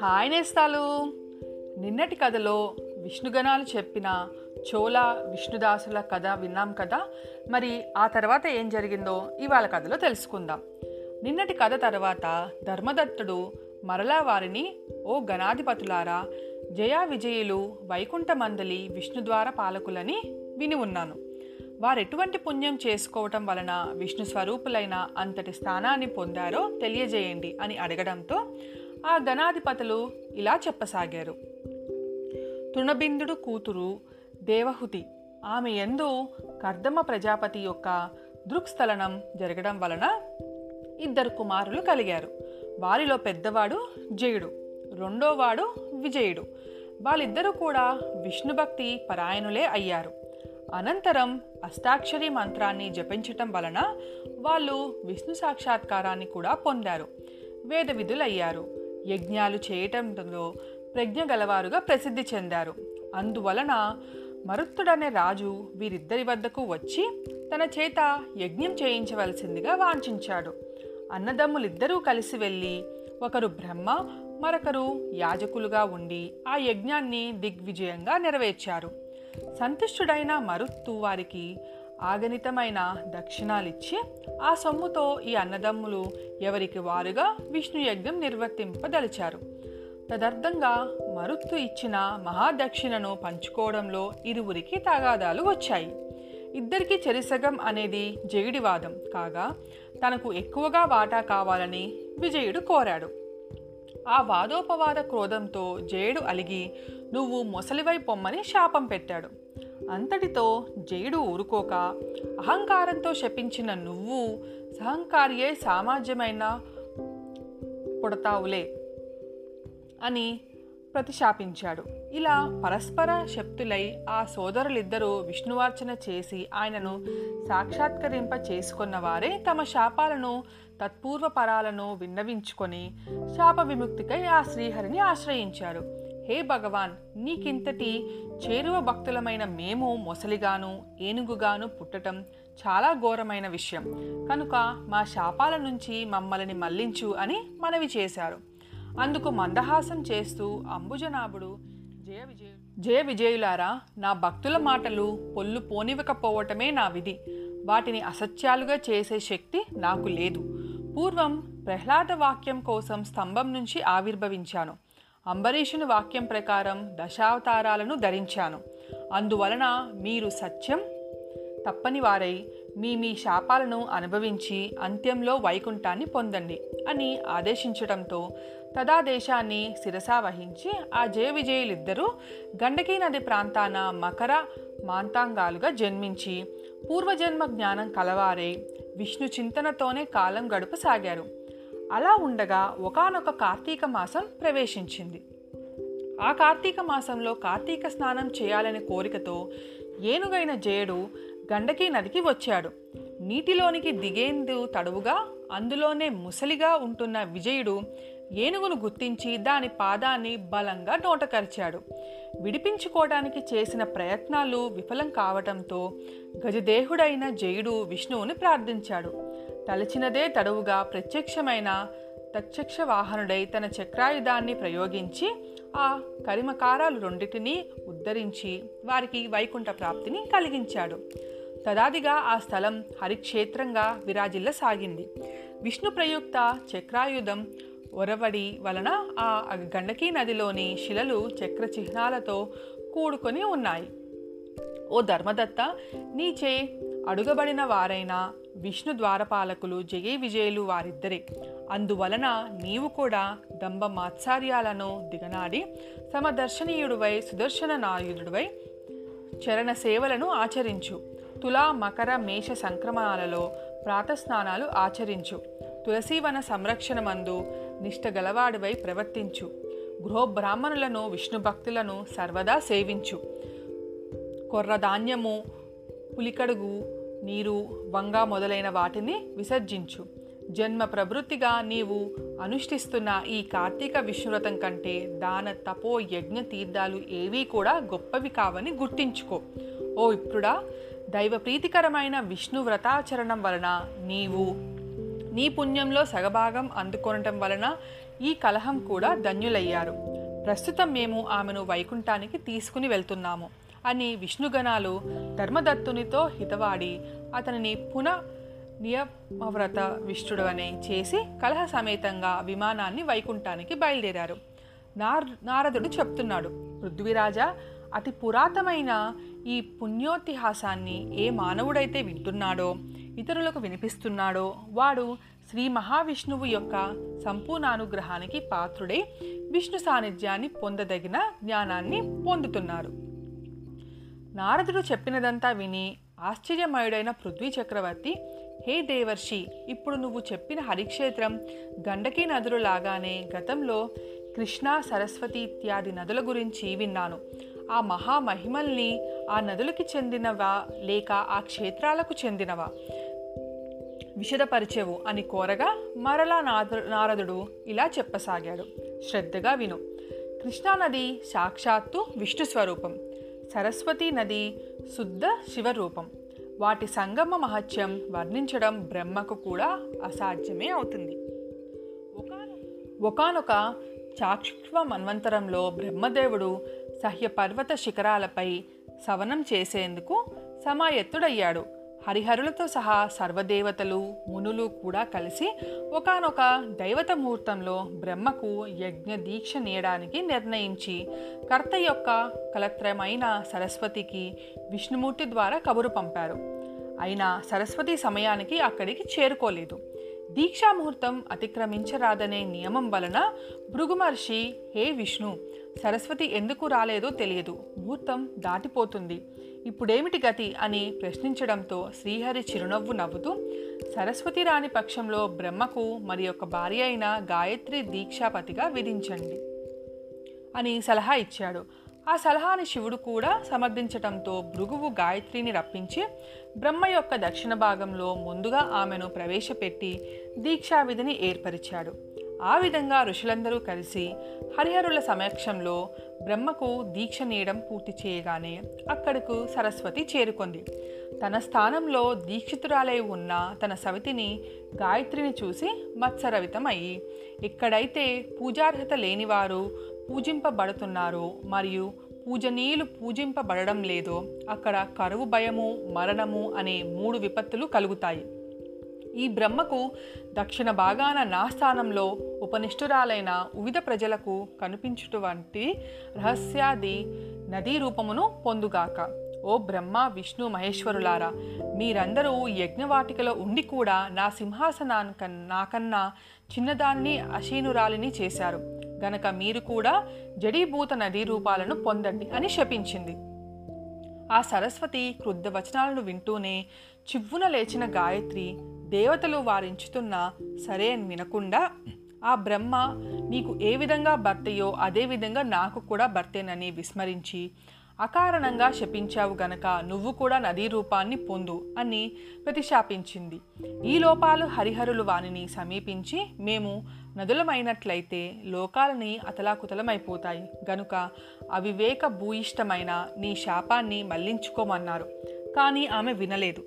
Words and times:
Hi 0.00 0.30
నేస్తాలు. 0.30 1.12
నిన్నటి 1.80 2.16
కథలో 2.16 2.76
విష్ణుగణాలు 2.98 3.76
చెప్పిన 3.76 4.28
చోళ 4.74 4.98
విష్ణుదాసుల 5.30 6.00
కథ 6.00 6.26
విన్నాం 6.26 6.72
కదా? 6.72 7.06
మరి 7.50 7.82
ఆ 7.96 8.06
తర్వాత 8.06 8.42
ఏం 8.46 8.68
జరిగిందో 8.68 9.30
ఇవాళ 9.40 9.66
కథలో 9.66 9.96
తెలుసుకుందాం. 9.96 10.62
నిన్నటి 11.22 11.54
కథ 11.54 11.82
తర్వాత 11.82 12.50
ధర్మదత్తుడు 12.64 13.52
మరలా 13.84 14.20
వారిని 14.20 14.76
ఓ 15.06 15.20
గణాధిపతులారా 15.30 16.26
జయా 16.70 17.04
విజయులు 17.04 17.76
వైకుంఠమందలి 17.86 18.88
విష్ణుద్వార 18.92 19.50
పాలకులని 19.50 20.22
విని 20.58 20.74
ఉన్నాను. 20.74 21.27
వారెటువంటి 21.80 22.38
పుణ్యం 22.38 22.78
చేసుకోవటం 22.86 23.46
వలన 23.46 23.86
విష్ణు 23.96 24.24
స్వరూపులైన 24.24 25.08
అంతటి 25.18 25.52
స్థానాన్ని 25.52 26.06
పొందారో 26.06 26.78
తెలియజేయండి 26.80 27.58
అని 27.62 27.76
అడగడంతో 27.76 28.54
ఆ 29.06 29.16
గణాధిపతులు 29.16 30.10
ఇలా 30.34 30.60
చెప్పసాగారు. 30.66 31.32
తృణబిందుడు 32.74 33.34
కూతురు 33.34 34.00
దేవహుతి 34.42 35.04
ఆమె 35.44 35.70
ఎందు 35.70 36.28
కర్దమ 36.62 37.00
ప్రజాపతి 37.00 37.60
యొక్క 37.60 38.10
దృక్స్థలనం 38.48 39.22
జరగడం 39.36 39.80
వలన 39.80 40.20
ఇద్దరు 41.00 41.28
కుమారులు 41.28 41.80
కలిగారు. 41.80 42.28
వారిలో 42.78 43.16
పెద్దవాడు 43.16 43.88
జయుడు 44.12 44.46
రెండోవాడు 45.00 45.74
విజయుడు. 45.94 46.44
వాళ్ళిద్దరూ 47.02 47.52
కూడా 47.52 47.98
విష్ణుభక్తి 48.22 49.00
పరాయణులే 49.10 49.64
అయ్యారు. 49.64 50.17
అనంతరం 50.74 51.40
అష్టాక్షరి 51.64 52.28
మంత్రాన్ని 52.28 52.90
జపించటం 52.90 53.52
వలన 53.52 53.96
వాళ్ళు 54.38 55.02
విష్ణు 55.04 55.34
సాక్షాత్కారాన్ని 55.34 56.26
కూడా 56.26 56.54
పొందారు. 56.54 57.08
వేద 57.64 57.90
విధులయ్యారు. 57.90 58.66
యజ్ఞాలు 59.06 59.56
చేయటంలో 59.56 60.54
ప్రజ్ఞ 60.94 61.22
గలవారుగా 61.32 61.78
ప్రసిద్ధి 61.78 62.26
చెందారు. 62.34 62.74
అందువలన 63.14 63.96
మరుత్తుడనే 64.46 65.08
రాజు 65.08 65.72
వీరిద్దరి 65.74 66.24
వద్దకు 66.24 66.62
వచ్చి 66.62 67.24
తన 67.54 67.62
చేత 67.62 68.24
యజ్ఞం 68.36 68.72
చేయించవలసిందిగా 68.72 69.74
వాంఛించాడు. 69.74 70.54
అన్నదమ్ములిద్దరూ 71.12 71.98
కలిసి 71.98 72.36
వెళ్ళి 72.36 72.84
ఒకరు 73.22 73.46
బ్రహ్మ 73.46 73.96
మరొకరు 74.42 75.12
యాజకులుగా 75.14 75.84
ఉండి 75.84 76.32
ఆ 76.48 76.56
యజ్ఞాన్ని 76.56 77.32
దిగ్విజయంగా 77.32 78.18
నెరవేర్చారు. 78.18 79.07
సంతుష్టుడైన 79.58 80.38
మరుత్తు 80.38 80.90
వారికి 80.90 81.56
ఆగనితమైన 82.02 82.96
దక్షిణాలిచ్చి 83.06 84.02
ఆ 84.42 84.54
సొమ్ముతో 84.54 85.20
ఈ 85.20 85.34
అన్నదమ్ములు 85.34 86.04
ఎవరికి 86.40 86.78
వారుగా 86.78 87.36
విష్ణు 87.50 87.82
యజ్ఞం 87.82 88.20
నిర్వర్తింపదలిచారు. 88.20 89.38
తదర్థంగా 90.12 90.90
మరుత్తు 91.16 91.56
ఇచ్చిన 91.56 92.20
మహాదక్షిణను 92.24 93.14
పంచుకోవడంలో 93.14 94.12
ఇరువురికి 94.26 94.76
తగాదాలు 94.76 95.42
వచ్చాయి. 95.42 95.96
ఇద్దరికి 96.54 97.02
చెరిసగం 97.08 97.60
అనేది 97.60 98.18
జయుడివాదం 98.26 98.96
కాగా 99.14 99.54
తనకు 100.06 100.32
ఎక్కువగా 100.32 100.84
వాటా 100.84 101.20
కావాలని 101.20 101.98
విజయుడు 102.18 102.60
కోరాడు. 102.60 103.27
ఆ 104.08 104.22
వాదోపవాద 104.22 105.00
క్రోధంతో 105.00 105.80
జయుడు 105.80 106.20
అలిగి 106.20 106.70
నువ్వు 107.14 107.42
మొసలివై 107.42 107.98
పొమ్మని 107.98 108.42
శాపం 108.42 108.86
పెట్టాడు. 108.86 109.28
అంతటితో 109.90 110.66
జయుడు 110.78 111.16
ఊరుకోక 111.16 111.72
అహంకారంతో 112.40 113.14
శపించిన 113.14 113.74
నువ్వు 113.74 114.44
సహంకారియే 114.72 115.54
సామాజ్యమైన 115.54 116.60
పుడతావులే 118.04 118.62
అని 120.02 120.40
ప్రతిశాపించాడు. 120.98 121.82
ఇలా 122.12 122.62
పరస్పర 122.64 123.26
శక్తులై 123.36 124.04
ఆ 124.10 124.24
సోదరులిద్దరూ 124.24 125.16
విష్ణువార్చన 125.16 125.96
చేసి 126.08 126.48
ఆయనను 126.54 127.04
సాక్షాత్కరింప 127.48 128.32
చేసుకున్న 128.50 128.98
వారే 128.98 129.44
తమ 129.50 129.62
శాపాలను 129.62 130.44
తత్పూర్వ 130.82 131.28
పరాలను 131.28 131.94
విన్నవించుకొని 131.94 132.82
శాప 133.36 133.60
విముక్తికై 133.60 134.24
ఆ 134.24 134.42
శ్రీహరిని 134.42 134.98
ఆశ్రయించారు. 134.98 135.82
హే 136.28 136.42
భగవాన్! 136.42 136.92
నీకింతటి 137.16 137.92
చేరువ 138.44 138.80
భక్తులమైన 138.80 139.44
మేము 139.44 139.96
మొసలిగాను 139.96 140.82
ఏనుగుగాను 141.00 141.66
పుట్టటం 141.68 142.24
చాలా 142.62 142.92
ఘోరమైన 142.92 143.48
విషయం. 143.48 143.84
కనుక 144.30 144.54
మా 144.88 145.04
శాపాల 145.04 145.56
నుంచి 145.56 146.04
మమ్మల్ని 146.04 146.54
మళ్ళించు 146.54 147.14
అని 147.18 147.38
మనవి 147.60 147.90
చేశారు. 147.96 148.47
అందుకు 148.98 149.30
మందహాసం 149.30 150.02
చేస్తూ 150.02 150.64
అంబుజనాభుడు 150.70 151.58
జయ 152.02 152.24
విజయ 152.28 152.46
జయ 152.78 153.02
విజయులారా 153.02 153.80
నా 153.98 154.12
భక్తుల 154.12 154.56
మాటలు 154.56 155.34
పొల్లు 155.36 155.60
పోనివ్వకపోవటమే 155.60 156.70
నా 156.70 156.88
విధి. 156.88 157.18
వాటిని 157.66 158.00
అసత్యాలుగా 158.00 158.74
చేసే 158.74 159.18
శక్తి 159.18 159.66
నాకు 159.76 160.08
లేదు. 160.08 160.38
పూర్వం 160.96 161.62
ప్రహ్లాద 161.66 162.12
వాక్యం 162.12 162.60
కోసం 162.60 163.04
స్తంభం 163.04 163.52
నుంచి 163.52 163.82
ఆవిర్భవించాను. 163.82 164.74
అంబరీషుని 165.26 165.84
వాక్యం 165.84 166.24
ప్రకారం 166.24 166.90
దశావతారాలను 166.94 167.94
ధరించాను. 167.94 168.60
అందువలన 169.12 169.90
మీరు 169.94 170.28
సత్యం 170.28 170.80
తప్పని 171.68 172.00
వారై 172.00 172.48
మీ 172.76 172.96
మీ 172.96 173.14
శాపాలను 173.14 173.86
అనుభవించి 173.86 174.76
అంత్యంలో 174.82 175.36
వైకుంఠాన్ని 175.36 176.06
పొందండి 176.06 176.60
అని 176.88 177.20
ఆదేశించడంతో 177.20 178.28
తదాదేశాన్ని 178.76 179.74
శిరసా 179.84 180.20
వహించి 180.20 180.70
ఆ 180.94 181.06
జయ 181.06 181.30
విజయులిద్దరూ 181.30 182.06
గండకీ 182.64 182.98
నది 182.98 183.18
ప్రాంతాన 183.18 183.78
మకర 183.78 184.44
మాంతాంగాలుగా 184.84 185.70
జన్మించి 185.70 186.46
పూర్వజన్మ 186.90 187.44
జ్ఞానం 187.46 187.92
కలవారై 187.92 188.66
విష్ణు 188.96 189.26
చింతనతోనే 189.26 190.04
కాలం 190.04 190.52
గడుపసాగారు 190.52 191.24
అలా 191.92 192.14
ఉండగా 192.14 192.76
ఒకనొక 192.80 193.30
కార్తీక 193.30 193.84
మాసం 193.84 194.26
ప్రవేశించింది. 194.40 195.22
ఆ 196.22 196.32
కార్తీక 196.32 196.80
మాసంలో 196.80 197.34
కార్తీక 197.34 197.88
స్నానం 197.88 198.30
చేయాలనే 198.42 198.78
కోరికతో 198.78 199.50
ఏనుగైన 200.00 200.54
జయుడు 200.54 201.08
గండకీ 201.52 201.88
నదికి 201.88 202.20
వచ్చాడు. 202.20 202.70
నీటిలోనికి 203.20 203.92
దిగేందు 203.92 204.66
తడువుగా 204.66 205.26
అందులోనే 205.52 206.08
ముసలిగా 206.08 206.76
ఉంటున్న 206.76 207.22
విజయుడు 207.22 207.80
ఏనుగును 208.32 208.76
గుర్తించి 208.80 209.36
దాని 209.36 209.68
పాదాన్ని 209.68 210.36
బలంగా 210.36 210.96
నోటకరిచాడు. 210.96 211.80
విడిపించుకోవడానికి 212.40 213.40
చేసిన 213.54 213.82
ప్రయత్నాలు 213.82 214.56
విఫలం 214.56 215.10
కావటంతో 215.10 215.92
గజదేహుడైన 216.46 217.30
జయుడు 217.30 217.82
విష్ణువుని 217.82 218.34
ప్రార్థించాడు. 218.34 219.08
తలచినదే 219.68 220.28
తడవుగా 220.28 220.82
ప్రత్యక్షమైన 220.82 221.86
ప్రత్యక్ష 222.34 222.80
వాహనుడై 222.80 223.44
తన 223.44 223.70
చక్రాయుధాన్ని 223.82 224.54
ప్రయోగించి 224.54 225.56
ఆ 225.76 226.00
కరిమకారాలు 226.26 227.00
రెండింటినీ 227.00 227.64
ఉద్ధరించి 227.86 228.62
వారికి 228.84 229.26
వైకుంఠ 229.26 229.66
ప్రాప్తిని 229.66 230.26
కలిగించాడు. 230.32 231.00
తదాదిగా 231.66 232.12
ఆ 232.12 232.38
స్థలం 232.38 232.84
హరిక్షేత్రంగా 233.02 234.00
విరాజిల్ల 234.04 234.50
సాగింది 234.50 235.06
విష్ణు 235.62 235.90
ప్రయుక్త 235.90 236.58
చక్రాయుధం 236.76 237.46
ఒరవడి 237.92 238.58
వలన 238.62 238.88
ఆ 239.18 239.56
గండకీ 239.76 240.10
నదిలోని 240.10 240.78
శిలలు 240.86 241.28
చక్ర 241.28 241.64
చిహ్నాలతో 241.64 242.48
కూడుకొని 242.94 243.44
ఉన్నాయి. 243.44 243.88
ఓ 244.88 245.00
ధర్మదత్త 245.00 245.76
నీచే 246.14 246.80
అడుగబడిన 247.08 247.64
వారైన 247.64 248.32
విష్ణు 248.56 248.96
ద్వారపాలకులు 248.96 249.82
జయ 249.82 250.16
విజయులు 250.16 250.60
వారిద్దరే. 250.60 251.26
అందువలన 251.70 252.48
నీవు 252.62 252.88
కూడా 252.88 253.36
దంభ 253.52 253.84
మాత్సార్యాలను 253.84 255.10
దిగనాడి 255.14 255.64
సమదర్శనీయుడివై 256.12 257.20
సుదర్శన 257.20 257.76
నాయుడువై 257.76 258.50
చరణ 259.48 259.72
సేవలను 259.72 260.30
ఆచరించు. 260.30 261.02
తులా 261.42 261.72
మకర 261.72 262.16
మేష 262.16 262.52
సంక్రమణాలలో 262.52 263.52
ప్రాతస్నానాలు 263.84 264.64
ఆచరించు. 264.64 265.42
తులసీవన 265.86 266.40
సంరక్షణ 266.40 267.00
మందు 267.00 267.46
నిష్ట 267.82 268.08
గలవాడివై 268.08 268.72
ప్రవర్తించు. 268.72 269.46
గృహబ్రాహ్మణులను 270.02 271.08
విష్ణు 271.08 271.38
భక్తులను 271.38 272.06
సర్వదా 272.16 272.58
సేవించు. 272.58 273.20
కొర్రధాన్యము 274.50 275.44
పులికడుగు 276.18 276.84
నీరు 277.24 277.86
వంగ 277.90 278.16
మొదలైన 278.16 278.68
వాటిని 278.68 279.26
విసర్జించు. 279.36 280.06
జన్మ 280.50 280.84
ప్రవృత్తిగా 280.84 281.60
నీవు 281.60 282.10
అనుష్ఠిస్తున్న 282.42 283.22
ఈ 283.28 283.42
కార్తీక 283.42 283.98
విష్ణువ్రతం 283.98 284.58
కంటే 284.58 285.06
దాన 285.18 285.52
తపో 285.52 286.00
యజ్ఞ 286.00 286.40
తీర్థాలు 286.40 287.02
ఏవీ 287.08 287.44
కూడా 287.44 287.76
గొప్పవి 287.76 288.28
కావని 288.28 288.70
గుర్తించుకో. 288.70 289.40
ఓ 289.98 290.12
ఇప్పుడా 290.12 290.62
దైవ 291.10 291.38
ప్రీతికరమైన 291.38 292.20
విష్ణు 292.20 292.62
వ్రతాచరణం 292.62 293.42
వలన 293.42 293.88
నీవు 294.06 294.77
నీ 295.38 295.48
పుణ్యంలో 295.48 296.04
సగభాగం 296.04 296.70
అందుకొనటం 296.76 297.40
వలన 297.40 297.76
ఈ 298.20 298.34
కలహం 298.34 298.76
కూడా 298.78 299.14
ధన్యులయ్యారు. 299.14 299.94
ప్రస్తుతం 300.46 300.92
మేము 300.92 301.26
ఆమెను 301.28 301.62
వైకుంఠానికి 301.64 302.38
తీసుకుని 302.38 302.88
వెళ్తున్నాము 302.88 303.48
అని 303.86 304.16
విష్ణుగణాలు 304.16 305.00
ధర్మదత్తునితో 305.34 306.26
హితవాడి 306.26 307.00
అతనిని 307.34 307.74
పునః 307.74 308.18
నియమవ్రత 308.80 309.78
విష్ణుడవనే 309.78 310.68
చేసి 310.90 311.24
కలహ 311.42 311.64
సమేతంగా 311.64 312.40
విమానాన్ని 312.44 313.02
వైకుంఠానికి 313.02 313.74
బయలుదేరారు. 313.74 314.36
నార్ 314.96 315.46
నారదుడు 315.46 315.88
చెప్తున్నాడు 315.88 316.48
పృథ్వీరాజా 316.82 317.54
అతి 317.94 318.10
పురాతనమైన 318.10 319.14
ఈ 319.46 319.60
పుణ్యోతిహాసాన్ని 319.60 320.96
ఏ 321.20 321.30
మానవుడైతే 321.30 322.02
వింటున్నాడో 322.02 322.68
ఇతరులకు 323.18 323.60
వినిపిస్తున్నాడో. 323.60 324.54
వాడు 324.72 325.16
శ్రీ 325.50 325.68
మహావిష్ణువు 325.68 326.44
యొక్క 326.44 326.74
సంపూర్ణానుగ్రహానికి 327.24 328.40
పాత్రుడై 328.52 329.04
విష్ణు 329.52 329.78
సాన్నిధ్యాన్ని 329.78 330.48
పొందదగిన 330.48 331.22
జ్ఞానాన్ని 331.44 332.22
పొందుతున్నారు 332.26 332.90
నారదుడు 334.36 334.80
చెప్పినదంతా 334.80 335.50
విని 335.50 335.96
ఆశ్చర్యమయుడైన 336.20 337.10
పృథ్వీ 337.10 337.48
చక్రవర్తి 337.48 338.12
హే 338.66 338.82
దేవర్షి 338.82 339.46
ఇప్పుడు 339.68 339.96
నువ్వు 339.96 340.20
చెప్పిన 340.32 340.60
హరిక్షేత్రం 340.60 341.34
గండకీ 341.88 342.24
నదులు 342.24 342.56
లాగానే 342.56 343.28
గతంలో 343.36 343.90
కృష్ణా 344.36 344.80
సరస్వతి 344.80 345.38
ఇత్యాది 345.38 345.92
నదుల 345.92 346.20
గురించి 346.28 346.76
విన్నాను. 346.76 347.18
ఆ 347.72 347.80
మహామహిమల్ని 347.80 348.90
ఆ 349.30 349.40
నదులకి 349.40 349.84
చెందినవా 349.96 350.66
లేక 350.82 351.12
ఆ 351.12 351.40
క్షేత్రాలకు 351.40 352.14
చెందినవా? 352.24 352.68
విషదపరిచెవు 354.18 355.00
అని 355.06 355.22
కోరగా 355.22 355.84
మరలా 355.96 356.40
నారదుడు 356.88 357.46
ఇలా 357.66 357.90
చెప్పసాగాడు. 357.98 358.64
శ్రద్ధగా 359.10 359.54
విను. 359.54 359.78
కృష్ణానది 360.44 361.20
సాక్షాత్తు 361.24 362.06
విష్ణు 362.16 362.44
స్వరూపం. 362.44 362.98
సరస్వతి 363.54 364.12
నది 364.12 364.54
శుద్ధ 364.96 365.20
శివరూపం. 365.54 366.10
వాటి 366.60 366.86
సంగమ 366.86 367.36
మహత్యం 367.36 368.00
వర్ణించడం 368.10 368.80
బ్రహ్మకు 368.80 369.34
కూడా 369.34 369.80
అసాధ్యమే 370.04 370.68
అవుతుంది. 370.68 371.16
ఒకనొక 373.02 373.74
చాక్ష్వ 374.22 374.82
మన్వంతరంలో 374.82 375.70
బ్రహ్మదేవుడు 375.70 376.60
సహ్యపర్వత 377.02 377.74
శిఖరాలపై 377.74 378.64
సవనం 379.06 379.44
చేసేందుకు 379.52 380.24
సమాయత్తుడయ్యాడు. 380.64 381.64
హరిహరులతో 382.06 382.66
సహా 382.66 383.08
సర్వదేవతలు 383.08 384.14
మునులు 384.28 384.62
కూడా 384.62 385.04
కలిసి 385.04 385.58
ఒకనొక 385.92 386.64
దైవత 386.80 387.12
ముహూర్తంలో 387.12 387.86
బ్రహ్మకు 387.92 388.66
యజ్ఞ 388.66 389.14
దీక్ష 389.14 389.56
నీయడానికి 389.56 390.22
నిర్ణయించి 390.22 391.08
కర్త 391.50 391.74
యొక్క 391.74 392.30
కలత్రమైన 392.54 393.42
సరస్వతికి 393.52 394.32
విష్ణుమూర్తి 394.70 395.24
ద్వారా 395.24 395.58
కబురు 395.58 395.88
పంపారు. 395.88 396.34
అయినా 397.00 397.42
సరస్వతి 397.50 397.96
సమయానికి 397.96 398.60
అక్కడికి 398.60 399.20
చేరుకోలేదు. 399.20 399.78
దీక్షా 400.30 400.72
ముహూర్తం 400.72 401.24
అతిక్రమించరాదనే 401.32 402.44
నియమం 402.44 402.90
వలన 402.90 403.32
భృగుమహర్షి 403.70 404.54
హే 404.76 404.90
విష్ణు 404.90 405.36
సరస్వతి 405.82 406.36
ఎందుకు 406.36 406.66
రాలేదో 406.66 407.10
తెలియదు. 407.10 407.58
ముహూర్తం 407.78 408.28
దాటిపోతుంది. 408.38 409.22
ఇప్పుడేమిటి 409.66 410.20
గతి 410.28 410.54
అని 410.60 410.94
ప్రశ్నించడంతో 411.02 411.90
శ్రీహరి 412.00 412.40
చిరునవ్వు 412.40 412.92
నవ్వుతూ 412.92 413.50
సరస్వతి 413.96 414.42
రాని 414.42 414.68
పక్షంలో 414.68 415.26
బ్రహ్మకు 415.26 415.98
మరి 415.98 416.24
యొక్క 416.24 416.44
భార్య 416.44 416.82
అయిన 416.82 417.04
గాయత్రి 417.04 417.82
దీక్షాపతిగా 417.82 418.68
విధించండి 418.68 419.36
అని 420.56 420.80
సలహా 420.80 421.14
ఇచ్చాడు. 421.14 421.64
ఆ 422.08 422.16
సలహాని 422.16 422.66
శివుడు 422.66 422.96
కూడా 422.96 423.42
సమర్థించటంతో 423.50 424.52
భృగువు 424.56 424.88
గాయత్రిని 424.88 425.50
రప్పించి 425.50 426.04
బ్రహ్మ 426.56 426.86
యొక్క 426.86 427.14
దక్షిణ 427.14 427.54
భాగంలో 427.54 428.14
ముందుగా 428.14 428.58
ఆమెను 428.58 429.08
ప్రవేశపెట్టి 429.08 430.00
దీక్షా 430.38 430.82
విధిని 430.82 431.28
ఏర్పరిచాడు. 431.28 432.17
ఆ 432.42 432.58
విధంగా 432.58 433.02
ఋషులందరూ 433.02 433.58
కలిసి 433.58 434.14
హరిహరుల 434.58 435.00
సమక్షంలో 435.00 435.88
బ్రహ్మకు 436.22 436.82
దీక్ష 436.82 437.22
నీయడం 437.22 437.62
పూర్తి 437.70 437.94
చేయగానే 438.06 438.62
అక్కడకు 438.90 439.46
సరస్వతి 439.46 440.08
చేరుకుంది. 440.16 440.64
తన 441.26 441.38
స్థానంలో 441.38 442.14
దీక్షితురాలై 442.14 443.00
ఉన్న 443.00 443.54
తన 443.64 443.74
సవితిని 443.74 444.40
గాయత్రిని 444.76 445.34
చూసి 445.44 445.94
మత్సరవితమయ్యి 445.96 447.02
ఎక్కడైతే 447.42 448.26
పూజార్హత 448.40 448.94
లేనివారు 448.94 449.70
పూజింపబడుతున్నారో 450.10 451.34
మరియు 451.44 451.92
పూజనీయులు 452.26 452.84
పూజింపబడడం 452.84 453.82
లేదో 453.82 454.24
అక్కడ 454.50 454.86
కరువు 454.98 455.24
భయము 455.24 455.92
మరణము 455.92 456.52
అనే 456.52 456.82
మూడు 456.82 457.18
విపత్తులు 457.18 457.66
కలుగుతాయి. 457.66 458.37
ఈ 459.18 459.28
బ్రహ్మకు 459.28 459.90
దక్షిణ 460.32 460.70
భాగాన 460.70 461.22
నా 461.22 461.48
స్థానంలో 461.48 462.18
ఉపనిష్ఠురాలైన 462.42 463.46
వివిధ 463.54 463.78
ప్రజలకు 463.78 464.48
కనిపించుటువంటి 464.60 465.74
రహస్యాది 466.16 467.04
నదీ 467.50 467.78
రూపమును 467.78 468.42
పొందుగాక. 468.46 468.98
ఓ 469.44 469.56
బ్రహ్మ 469.56 470.10
విష్ణు 470.14 470.48
మహేశ్వరులారా 470.48 471.32
మీరందరూ 471.76 472.48
యజ్ఞవాటికలో 472.48 473.32
ఉండి 473.32 473.62
కూడా 473.62 474.08
నా 474.12 474.28
సింహాసనానికన్ 474.28 475.48
నాకన్నా 475.48 476.12
చిన్నదాన్ని 476.52 477.18
అశీనురాలిని 477.18 478.12
చేశారు. 478.20 478.56
గనక 479.04 479.26
మీరు 479.26 479.60
కూడా 479.60 480.06
జడీభూత 480.38 480.94
నదీ 480.94 481.24
రూపాలను 481.24 481.82
పొందండి 481.82 482.30
అని 482.30 482.48
శపించింది. 482.48 483.16
ఆ 484.32 484.40
సరస్వతి 484.40 485.14
క్రుద్ధ 485.20 485.48
వచనాలను 485.48 486.02
వింటూనే 486.02 486.66
చివ్వున 487.10 487.48
లేచిన 487.48 487.84
గాయత్రి 487.84 488.56
దేవతలు 488.88 489.36
వారించుతున్నా 489.36 490.32
సరే 490.66 490.92
అని 490.92 491.02
వినకుండా 491.02 491.70
ఆ 492.24 492.34
బ్రహ్మ 492.34 492.76
నీకు 493.28 493.58
ఏ 493.62 493.76
విధంగా 493.76 494.14
భర్తయో 494.14 494.72
అదే 494.72 495.06
విధంగా 495.06 495.42
నాకు 495.42 495.80
కూడా 495.80 496.06
భర్తేనని 496.06 496.70
విస్మరించి 496.70 497.50
అకారణంగా 498.00 498.70
శపించావు 498.70 499.34
గనక 499.34 499.66
నువ్వు 499.66 500.12
కూడా 500.12 500.38
నదీ 500.38 500.66
రూపాన్ని 500.66 501.16
పొందు 501.16 501.74
అని 501.78 502.12
ప్రతిశాపించింది. 502.44 503.40
ఈ 503.84 503.98
లోపాలు 503.98 504.44
హరిహరులు 504.44 505.02
వాణిని 505.02 505.48
సమీపించి 505.48 506.26
మేము 506.40 506.86
నదులమైనట్లయితే 507.16 508.34
లోకాలని 508.44 509.18
అతలాకుతలమైపోతాయి. 509.28 510.70
గనుక 510.70 511.10
అవివేక 511.52 512.06
భూయిష్టమైన 512.06 513.06
నీ 513.18 513.34
శాపాన్ని 513.34 514.02
మళ్ళించుకోమన్నారు. 514.02 515.08
కానీ 515.56 515.86
ఆమె 515.86 516.12
వినలేదు. 516.12 516.62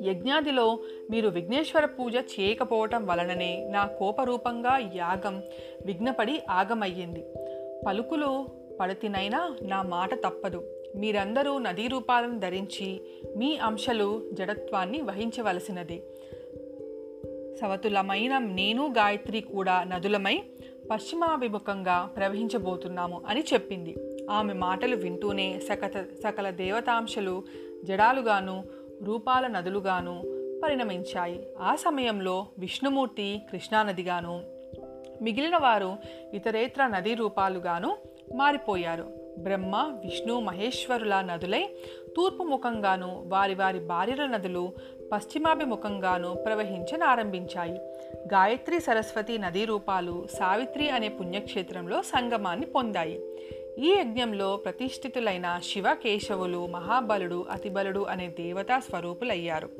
యజ్ఞాదిలో 0.00 0.78
మీరు 1.10 1.28
విఘ్నేశ్వర 1.28 1.84
పూజ 1.84 2.16
చేయకపోవటం 2.16 3.06
వలననే 3.06 3.68
నా 3.70 3.86
కోపరూపంగా 3.86 4.92
యాగం 4.94 5.42
విఘ్నపడి 5.86 6.42
ఆగమయ్యింది. 6.50 7.24
పలుకులు 7.86 8.46
పడతినైనా 8.80 9.56
నా 9.62 9.82
మాట 9.82 10.14
తప్పదు. 10.14 10.64
మీరందరూ 10.96 11.58
నదీ 11.58 11.86
రూపాలను 11.86 12.38
ధరించి 12.38 13.00
మీ 13.36 13.56
అంశలు 13.56 14.30
జడత్వాన్ని 14.32 15.00
వహించవలసినదే. 15.00 16.02
సవతులమైన 17.60 18.38
నేను 18.38 18.86
గాయత్రి 18.86 19.40
కూడా 19.40 19.84
నదులమై 19.84 20.42
పశ్చిమాభిముఖంగా 20.90 22.10
ప్రవహించబోతున్నాము 22.16 23.22
అని 23.26 23.44
చెప్పింది. 23.52 23.96
ఆమె 24.30 24.52
మాటలు 24.52 24.96
వింటూనే 24.96 25.60
సకత 25.60 26.04
సకల 26.24 26.50
దేవతాంశలు 26.50 27.42
జడాలుగాను 27.84 28.64
రూపాల 29.02 29.46
నదులుగాను 29.46 30.22
పరిణమించాయి. 30.64 31.46
ఆ 31.60 31.74
సమయంలో 31.74 32.46
విష్ణుమూర్తి 32.58 33.42
కృష్ణానదిగాను 33.52 34.40
మిగిలిన 35.22 35.56
వారు 35.56 35.96
ఇతరేతర 36.34 36.86
నదీ 36.86 37.14
రూపాలుగాను 37.14 37.96
మారిపోయారు. 38.34 39.20
బ్రహ్మ 39.38 39.76
విష్ణు 39.76 40.40
మహేశ్వరుల 40.40 41.20
నదులై 41.20 41.68
తూర్పు 42.16 42.42
ముఖంగాను 42.42 43.24
వారి 43.26 43.54
వారి 43.54 43.78
భార్యల 43.78 44.26
నదులు 44.26 44.72
పశ్చిమాభిముఖంగాను 45.12 46.34
ప్రవహించనారంభించాయి. 46.34 47.72
గాయత్రి 48.34 48.80
సరస్వతి 48.80 49.38
నదీ 49.38 49.64
రూపాలు 49.64 50.26
సావిత్రి 50.34 50.90
అనే 50.90 51.08
పుణ్యక్షేత్రంలో 51.08 52.02
సంగమాన్ని 52.02 52.66
పొందాయి. 52.66 53.20
ఈ 53.80 53.88
యజ్ఞంలో 53.88 54.56
ప్రతిష్ఠితులైన 54.56 55.60
శివ 55.64 55.94
కేశవులు 55.94 56.66
మహాబలుడు 56.66 57.46
అతిబలుడు 57.50 58.00
అనే 58.00 58.28
దేవతా 58.28 58.78
స్వరూపులయ్యారు. 58.78 59.70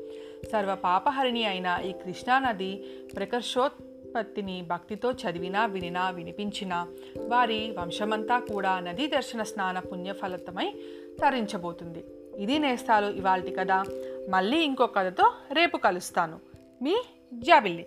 సర్వ 0.51 0.75
పాపహరిణి 0.75 1.45
అయిన 1.45 1.79
ఈ 1.85 1.91
కృష్ణానది 1.91 2.83
ప్రకర్షోత్పత్తిని 3.15 4.61
భక్తితో 4.61 5.11
చదివినా 5.11 5.65
వినినా 5.65 6.09
వినిపించినా 6.09 6.87
వారి 7.27 7.75
వంశమంతా 7.77 8.39
కూడా 8.39 8.79
నదీ 8.79 9.07
దర్శన 9.07 9.43
స్నాన 9.43 9.79
పుణ్యఫలితమై 9.79 10.73
తరించబోతుంది. 11.21 12.03
ఇది 12.37 12.59
నేస్తాలు 12.59 13.17
ఇవాల్టి 13.17 13.51
కదా 13.51 13.83
మళ్ళీ 14.29 14.57
ఇంకో 14.57 14.87
కథతో 14.87 15.31
రేపు 15.53 15.77
కలుస్తాను. 15.77 16.39
మీ 16.81 16.95
జాబిల్లి. 17.33 17.85